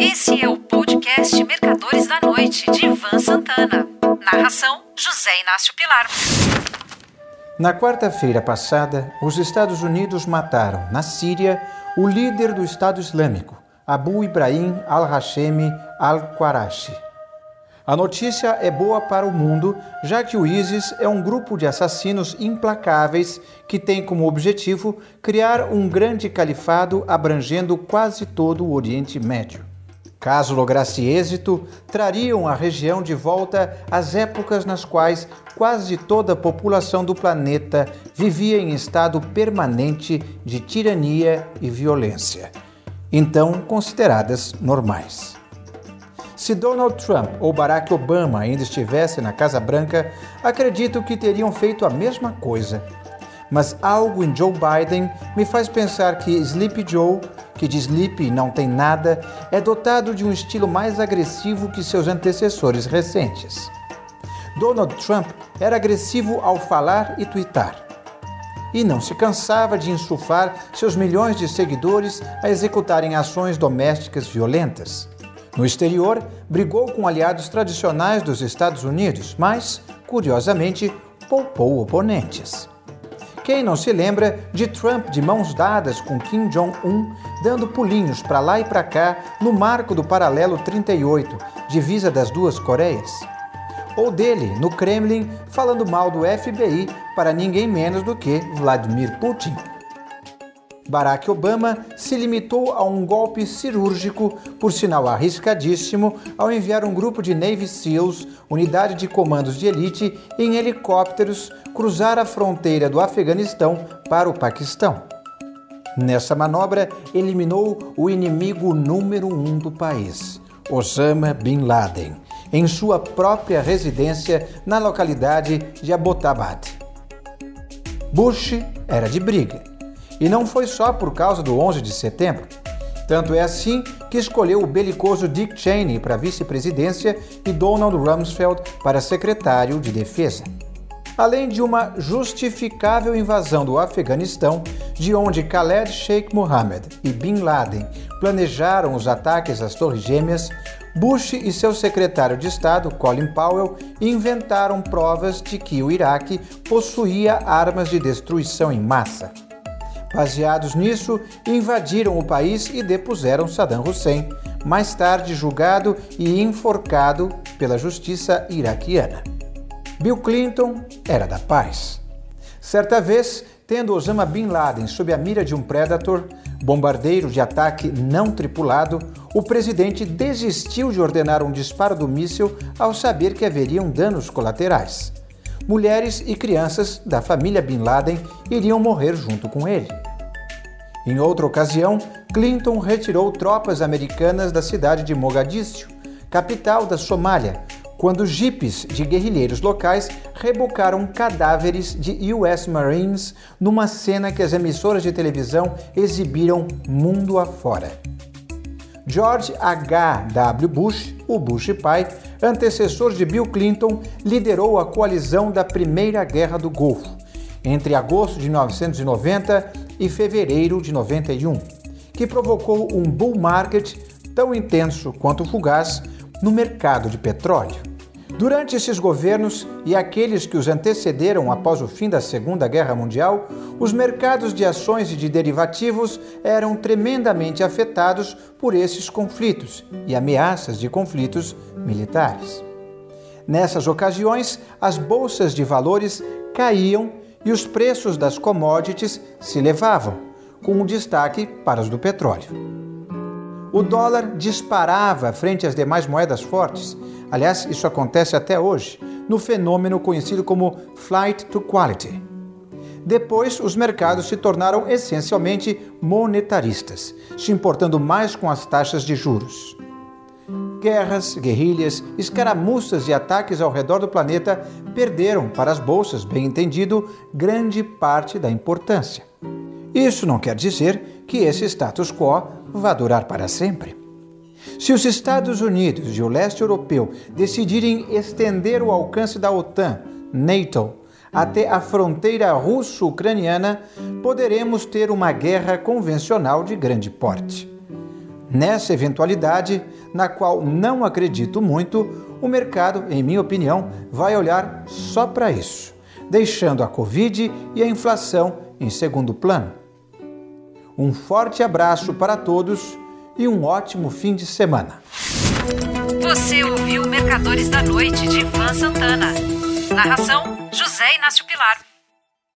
Esse 0.00 0.40
é 0.40 0.48
o 0.48 0.56
podcast 0.56 1.42
Mercadores 1.42 2.06
da 2.06 2.20
Noite, 2.22 2.70
de 2.70 2.86
Ivan 2.86 3.18
Santana. 3.18 3.84
Narração: 4.32 4.82
José 4.96 5.30
Inácio 5.42 5.74
Pilar. 5.74 6.06
Na 7.58 7.74
quarta-feira 7.74 8.40
passada, 8.40 9.12
os 9.20 9.38
Estados 9.38 9.82
Unidos 9.82 10.24
mataram, 10.24 10.88
na 10.92 11.02
Síria, 11.02 11.60
o 11.96 12.06
líder 12.06 12.52
do 12.52 12.62
Estado 12.62 13.00
Islâmico, 13.00 13.60
Abu 13.84 14.22
Ibrahim 14.22 14.80
al-Hashemi 14.86 15.68
al-Qarashi. 15.98 16.94
A 17.84 17.96
notícia 17.96 18.56
é 18.60 18.70
boa 18.70 19.00
para 19.00 19.26
o 19.26 19.32
mundo, 19.32 19.76
já 20.04 20.22
que 20.22 20.36
o 20.36 20.46
ISIS 20.46 20.94
é 21.00 21.08
um 21.08 21.20
grupo 21.20 21.56
de 21.56 21.66
assassinos 21.66 22.36
implacáveis 22.38 23.40
que 23.66 23.80
tem 23.80 24.04
como 24.06 24.28
objetivo 24.28 25.00
criar 25.20 25.72
um 25.72 25.88
grande 25.88 26.28
califado 26.28 27.02
abrangendo 27.08 27.76
quase 27.76 28.26
todo 28.26 28.64
o 28.64 28.72
Oriente 28.74 29.18
Médio. 29.18 29.67
Caso 30.20 30.52
lograsse 30.52 31.04
êxito, 31.04 31.64
trariam 31.86 32.48
a 32.48 32.54
região 32.54 33.00
de 33.00 33.14
volta 33.14 33.76
às 33.88 34.16
épocas 34.16 34.64
nas 34.64 34.84
quais 34.84 35.28
quase 35.54 35.96
toda 35.96 36.32
a 36.32 36.36
população 36.36 37.04
do 37.04 37.14
planeta 37.14 37.86
vivia 38.14 38.58
em 38.58 38.70
estado 38.70 39.20
permanente 39.20 40.20
de 40.44 40.58
tirania 40.58 41.46
e 41.60 41.70
violência, 41.70 42.50
então 43.12 43.60
consideradas 43.62 44.54
normais. 44.60 45.36
Se 46.34 46.54
Donald 46.54 46.94
Trump 47.04 47.30
ou 47.40 47.52
Barack 47.52 47.92
Obama 47.92 48.40
ainda 48.40 48.62
estivessem 48.62 49.22
na 49.22 49.32
Casa 49.32 49.60
Branca, 49.60 50.10
acredito 50.42 51.02
que 51.02 51.16
teriam 51.16 51.52
feito 51.52 51.84
a 51.84 51.90
mesma 51.90 52.32
coisa. 52.32 52.82
Mas 53.50 53.76
algo 53.82 54.22
em 54.22 54.34
Joe 54.34 54.52
Biden 54.52 55.10
me 55.36 55.44
faz 55.44 55.68
pensar 55.68 56.18
que 56.18 56.30
Sleepy 56.30 56.84
Joe, 56.86 57.20
que 57.58 57.68
de 57.68 57.76
Sleepy 57.76 58.30
não 58.30 58.50
tem 58.50 58.66
nada, 58.66 59.20
é 59.50 59.60
dotado 59.60 60.14
de 60.14 60.24
um 60.24 60.32
estilo 60.32 60.66
mais 60.66 60.98
agressivo 60.98 61.68
que 61.70 61.82
seus 61.82 62.08
antecessores 62.08 62.86
recentes. 62.86 63.70
Donald 64.58 64.94
Trump 65.04 65.26
era 65.60 65.76
agressivo 65.76 66.40
ao 66.40 66.56
falar 66.56 67.16
e 67.18 67.26
twittar. 67.26 67.84
E 68.72 68.84
não 68.84 69.00
se 69.00 69.14
cansava 69.14 69.76
de 69.76 69.90
insuflar 69.90 70.54
seus 70.72 70.94
milhões 70.94 71.36
de 71.36 71.48
seguidores 71.48 72.22
a 72.42 72.48
executarem 72.48 73.16
ações 73.16 73.58
domésticas 73.58 74.26
violentas. 74.26 75.08
No 75.56 75.66
exterior, 75.66 76.22
brigou 76.48 76.92
com 76.92 77.08
aliados 77.08 77.48
tradicionais 77.48 78.22
dos 78.22 78.40
Estados 78.40 78.84
Unidos, 78.84 79.34
mas, 79.38 79.80
curiosamente, 80.06 80.92
poupou 81.28 81.80
oponentes. 81.80 82.68
Quem 83.42 83.62
não 83.62 83.76
se 83.76 83.90
lembra 83.92 84.38
de 84.52 84.66
Trump 84.66 85.08
de 85.08 85.22
mãos 85.22 85.54
dadas 85.54 86.02
com 86.02 86.18
Kim 86.18 86.50
Jong-un, 86.50 87.14
dando 87.42 87.68
pulinhos 87.68 88.22
para 88.22 88.40
lá 88.40 88.60
e 88.60 88.64
para 88.64 88.82
cá 88.82 89.16
no 89.40 89.52
marco 89.52 89.94
do 89.94 90.04
paralelo 90.04 90.58
38, 90.58 91.36
divisa 91.68 92.10
das 92.10 92.30
duas 92.30 92.58
Coreias? 92.58 93.10
Ou 93.96 94.10
dele, 94.10 94.54
no 94.60 94.70
Kremlin, 94.70 95.28
falando 95.48 95.84
mal 95.84 96.10
do 96.10 96.20
FBI 96.20 96.88
para 97.16 97.32
ninguém 97.32 97.66
menos 97.66 98.02
do 98.02 98.14
que 98.14 98.38
Vladimir 98.54 99.18
Putin? 99.18 99.56
Barack 100.88 101.30
Obama 101.30 101.84
se 101.96 102.16
limitou 102.16 102.72
a 102.72 102.82
um 102.82 103.04
golpe 103.04 103.44
cirúrgico, 103.44 104.38
por 104.58 104.72
sinal 104.72 105.06
arriscadíssimo, 105.06 106.16
ao 106.38 106.50
enviar 106.50 106.82
um 106.82 106.94
grupo 106.94 107.20
de 107.20 107.34
Navy 107.34 107.68
SEALs, 107.68 108.26
unidade 108.48 108.94
de 108.94 109.06
comandos 109.06 109.56
de 109.56 109.66
elite, 109.66 110.18
em 110.38 110.56
helicópteros 110.56 111.52
cruzar 111.74 112.18
a 112.18 112.24
fronteira 112.24 112.88
do 112.88 113.00
Afeganistão 113.00 113.84
para 114.08 114.30
o 114.30 114.34
Paquistão. 114.34 115.17
Nessa 116.00 116.32
manobra, 116.32 116.88
eliminou 117.12 117.92
o 117.96 118.08
inimigo 118.08 118.72
número 118.72 119.26
um 119.26 119.58
do 119.58 119.68
país, 119.68 120.40
Osama 120.70 121.34
Bin 121.34 121.62
Laden, 121.62 122.14
em 122.52 122.68
sua 122.68 123.00
própria 123.00 123.60
residência 123.60 124.48
na 124.64 124.78
localidade 124.78 125.58
de 125.82 125.92
Abbottabad. 125.92 126.68
Bush 128.12 128.60
era 128.86 129.08
de 129.08 129.18
briga 129.18 129.60
e 130.20 130.28
não 130.28 130.46
foi 130.46 130.68
só 130.68 130.92
por 130.92 131.12
causa 131.12 131.42
do 131.42 131.58
11 131.58 131.82
de 131.82 131.90
setembro. 131.90 132.46
Tanto 133.08 133.34
é 133.34 133.40
assim 133.40 133.82
que 134.08 134.18
escolheu 134.18 134.62
o 134.62 134.68
belicoso 134.68 135.26
Dick 135.26 135.60
Cheney 135.60 135.98
para 135.98 136.16
vice-presidência 136.16 137.18
e 137.44 137.50
Donald 137.50 137.96
Rumsfeld 137.96 138.62
para 138.84 139.00
secretário 139.00 139.80
de 139.80 139.90
defesa. 139.90 140.44
Além 141.18 141.48
de 141.48 141.60
uma 141.60 141.94
justificável 141.98 143.16
invasão 143.16 143.64
do 143.64 143.76
Afeganistão, 143.76 144.62
de 144.98 145.14
onde 145.14 145.42
Khaled 145.42 145.90
Sheikh 145.90 146.34
Mohammed 146.34 147.00
e 147.04 147.10
Bin 147.10 147.40
Laden 147.40 147.86
planejaram 148.20 148.94
os 148.94 149.06
ataques 149.06 149.62
às 149.62 149.74
Torres 149.74 150.02
Gêmeas, 150.02 150.50
Bush 150.96 151.34
e 151.34 151.52
seu 151.52 151.72
secretário 151.72 152.36
de 152.36 152.48
Estado, 152.48 152.90
Colin 152.90 153.32
Powell, 153.32 153.76
inventaram 154.00 154.82
provas 154.82 155.40
de 155.40 155.58
que 155.58 155.82
o 155.82 155.90
Iraque 155.90 156.38
possuía 156.68 157.38
armas 157.46 157.88
de 157.88 158.00
destruição 158.00 158.72
em 158.72 158.80
massa. 158.80 159.30
Baseados 160.12 160.74
nisso, 160.74 161.20
invadiram 161.46 162.18
o 162.18 162.24
país 162.24 162.66
e 162.72 162.82
depuseram 162.82 163.46
Saddam 163.46 163.84
Hussein, 163.86 164.28
mais 164.64 164.94
tarde 164.94 165.34
julgado 165.34 165.96
e 166.18 166.40
enforcado 166.40 167.28
pela 167.58 167.78
justiça 167.78 168.46
iraquiana. 168.50 169.22
Bill 170.00 170.16
Clinton 170.16 170.82
era 171.06 171.26
da 171.26 171.38
paz. 171.38 172.00
Certa 172.60 173.00
vez, 173.00 173.44
tendo 173.68 173.94
Osama 173.94 174.26
Bin 174.26 174.46
Laden 174.46 174.88
sob 174.88 175.12
a 175.12 175.16
mira 175.16 175.44
de 175.44 175.54
um 175.54 175.62
Predator, 175.62 176.24
bombardeiro 176.64 177.30
de 177.30 177.40
ataque 177.40 177.86
não 177.88 178.32
tripulado, 178.32 178.98
o 179.32 179.44
presidente 179.44 180.04
desistiu 180.04 180.90
de 180.90 181.00
ordenar 181.00 181.44
um 181.44 181.52
disparo 181.52 181.94
do 181.94 182.08
míssil 182.08 182.56
ao 182.76 182.92
saber 182.92 183.34
que 183.34 183.44
haveriam 183.44 183.88
danos 183.88 184.28
colaterais 184.28 185.12
mulheres 185.68 186.24
e 186.26 186.34
crianças 186.34 186.98
da 187.04 187.20
família 187.20 187.60
Bin 187.60 187.80
Laden 187.80 188.18
iriam 188.50 188.80
morrer 188.80 189.14
junto 189.14 189.50
com 189.50 189.68
ele. 189.68 189.86
Em 191.06 191.20
outra 191.20 191.44
ocasião, 191.44 191.98
Clinton 192.32 192.78
retirou 192.78 193.30
tropas 193.30 193.82
americanas 193.82 194.50
da 194.50 194.62
cidade 194.62 195.02
de 195.02 195.14
Mogadíscio, 195.14 195.88
capital 196.30 196.86
da 196.86 196.96
Somália, 196.96 197.60
quando 197.98 198.24
jipes 198.24 198.86
de 198.88 199.04
guerrilheiros 199.04 199.60
locais 199.60 200.08
rebocaram 200.32 201.04
cadáveres 201.06 201.94
de 201.98 202.32
US 202.32 202.68
Marines 202.68 203.34
numa 203.60 203.88
cena 203.88 204.30
que 204.30 204.42
as 204.42 204.52
emissoras 204.52 205.02
de 205.02 205.10
televisão 205.10 205.74
exibiram 205.96 206.68
mundo 206.88 207.38
afora. 207.38 207.90
George 209.04 209.52
H. 209.58 210.28
W. 210.32 210.68
Bush, 210.68 211.14
o 211.26 211.38
Bush 211.38 211.72
pai, 211.82 212.06
antecessor 212.40 213.12
de 213.12 213.24
Bill 213.24 213.46
Clinton, 213.46 214.00
liderou 214.24 214.78
a 214.78 214.86
coalizão 214.86 215.50
da 215.50 215.64
Primeira 215.64 216.22
Guerra 216.24 216.56
do 216.56 216.70
Golfo, 216.70 217.16
entre 217.64 217.94
agosto 217.94 218.38
de 218.38 218.48
1990 218.48 219.72
e 219.98 220.08
fevereiro 220.08 220.80
de 220.80 220.92
91, 220.92 221.58
que 222.12 222.26
provocou 222.26 222.88
um 222.92 223.02
bull 223.02 223.36
market 223.36 223.96
tão 224.34 224.54
intenso 224.54 225.12
quanto 225.14 225.44
fugaz 225.44 226.02
no 226.42 226.50
mercado 226.50 227.08
de 227.08 227.18
petróleo. 227.18 227.76
Durante 228.38 228.76
esses 228.76 229.00
governos 229.00 229.66
e 229.84 229.96
aqueles 229.96 230.46
que 230.46 230.56
os 230.56 230.68
antecederam 230.68 231.50
após 231.50 231.82
o 231.82 231.88
fim 231.88 232.08
da 232.08 232.20
Segunda 232.20 232.68
Guerra 232.68 232.94
Mundial, 232.94 233.48
os 233.80 233.92
mercados 233.92 234.54
de 234.54 234.64
ações 234.64 235.10
e 235.10 235.16
de 235.16 235.28
derivativos 235.28 236.20
eram 236.44 236.76
tremendamente 236.76 237.64
afetados 237.64 238.34
por 238.58 238.74
esses 238.74 239.10
conflitos 239.10 239.84
e 240.06 240.14
ameaças 240.14 240.78
de 240.78 240.88
conflitos 240.88 241.56
militares. 241.76 242.62
Nessas 243.46 243.88
ocasiões, 243.88 244.60
as 244.80 244.98
bolsas 244.98 245.52
de 245.52 245.64
valores 245.64 246.22
caíam 246.54 247.10
e 247.44 247.50
os 247.50 247.66
preços 247.66 248.16
das 248.16 248.38
commodities 248.38 249.20
se 249.40 249.58
elevavam, 249.58 250.18
com 250.62 250.72
um 250.72 250.86
destaque 250.86 251.46
para 251.64 251.80
os 251.80 251.88
do 251.88 251.98
petróleo. 251.98 252.77
O 253.72 253.82
dólar 253.82 254.36
disparava 254.36 255.32
frente 255.32 255.66
às 255.66 255.74
demais 255.74 256.06
moedas 256.06 256.40
fortes. 256.40 256.96
Aliás, 257.30 257.66
isso 257.70 257.86
acontece 257.86 258.34
até 258.34 258.58
hoje, 258.58 258.98
no 259.28 259.38
fenômeno 259.38 260.00
conhecido 260.00 260.42
como 260.42 260.76
flight 260.94 261.44
to 261.46 261.60
quality. 261.60 262.22
Depois, 263.04 263.60
os 263.60 263.76
mercados 263.76 264.26
se 264.26 264.36
tornaram 264.36 264.88
essencialmente 264.88 265.78
monetaristas, 266.00 267.14
se 267.36 267.52
importando 267.52 268.00
mais 268.00 268.34
com 268.34 268.50
as 268.50 268.64
taxas 268.66 269.02
de 269.02 269.14
juros. 269.14 269.76
Guerras, 270.80 271.34
guerrilhas, 271.34 272.02
escaramuças 272.16 273.08
e 273.08 273.12
ataques 273.12 273.60
ao 273.60 273.70
redor 273.70 273.98
do 273.98 274.08
planeta 274.08 274.62
perderam 274.94 275.48
para 275.48 275.70
as 275.70 275.80
bolsas, 275.80 276.24
bem 276.24 276.44
entendido, 276.44 277.08
grande 277.34 277.82
parte 277.82 278.38
da 278.38 278.50
importância. 278.50 279.24
Isso 279.94 280.26
não 280.26 280.38
quer 280.38 280.54
dizer 280.54 281.24
que 281.26 281.38
esse 281.38 281.64
status 281.64 282.12
quo 282.12 282.57
vá 282.72 282.92
durar 282.92 283.24
para 283.24 283.48
sempre. 283.48 283.96
Se 284.78 284.92
os 284.92 285.04
Estados 285.04 285.60
Unidos 285.60 286.16
e 286.16 286.22
o 286.22 286.28
leste 286.28 286.60
europeu 286.62 287.10
decidirem 287.30 288.06
estender 288.14 288.82
o 288.82 288.90
alcance 288.90 289.38
da 289.38 289.50
OTAN, 289.50 290.00
NATO, 290.32 290.94
até 291.32 291.68
a 291.68 291.80
fronteira 291.80 292.52
russo-ucraniana, 292.52 293.82
poderemos 294.22 294.84
ter 294.84 295.10
uma 295.10 295.32
guerra 295.32 295.78
convencional 295.78 296.64
de 296.64 296.74
grande 296.74 297.10
porte. 297.10 297.70
Nessa 298.50 298.94
eventualidade, 298.94 299.82
na 300.14 300.28
qual 300.28 300.62
não 300.62 301.04
acredito 301.04 301.60
muito, 301.60 302.26
o 302.40 302.48
mercado, 302.48 303.04
em 303.10 303.22
minha 303.22 303.40
opinião, 303.40 303.90
vai 304.10 304.36
olhar 304.36 304.84
só 304.86 305.26
para 305.26 305.50
isso, 305.50 305.94
deixando 306.30 306.82
a 306.82 306.88
Covid 306.88 307.52
e 307.74 307.82
a 307.82 307.86
inflação 307.86 308.56
em 308.80 308.88
segundo 308.88 309.34
plano. 309.34 309.77
Um 310.98 311.14
forte 311.14 311.62
abraço 311.62 312.12
para 312.12 312.36
todos 312.36 312.98
e 313.36 313.46
um 313.46 313.62
ótimo 313.62 314.10
fim 314.10 314.34
de 314.34 314.44
semana. 314.44 315.00
Você 316.20 316.64
ouviu 316.64 317.06
Mercadores 317.06 317.68
da 317.68 317.84
Noite 317.84 318.26
de 318.26 318.40
Ivan 318.40 318.74
Santana. 318.74 319.32
Narração: 319.94 320.68
José 320.72 321.14
Inácio 321.14 321.44
Pilar. 321.44 321.87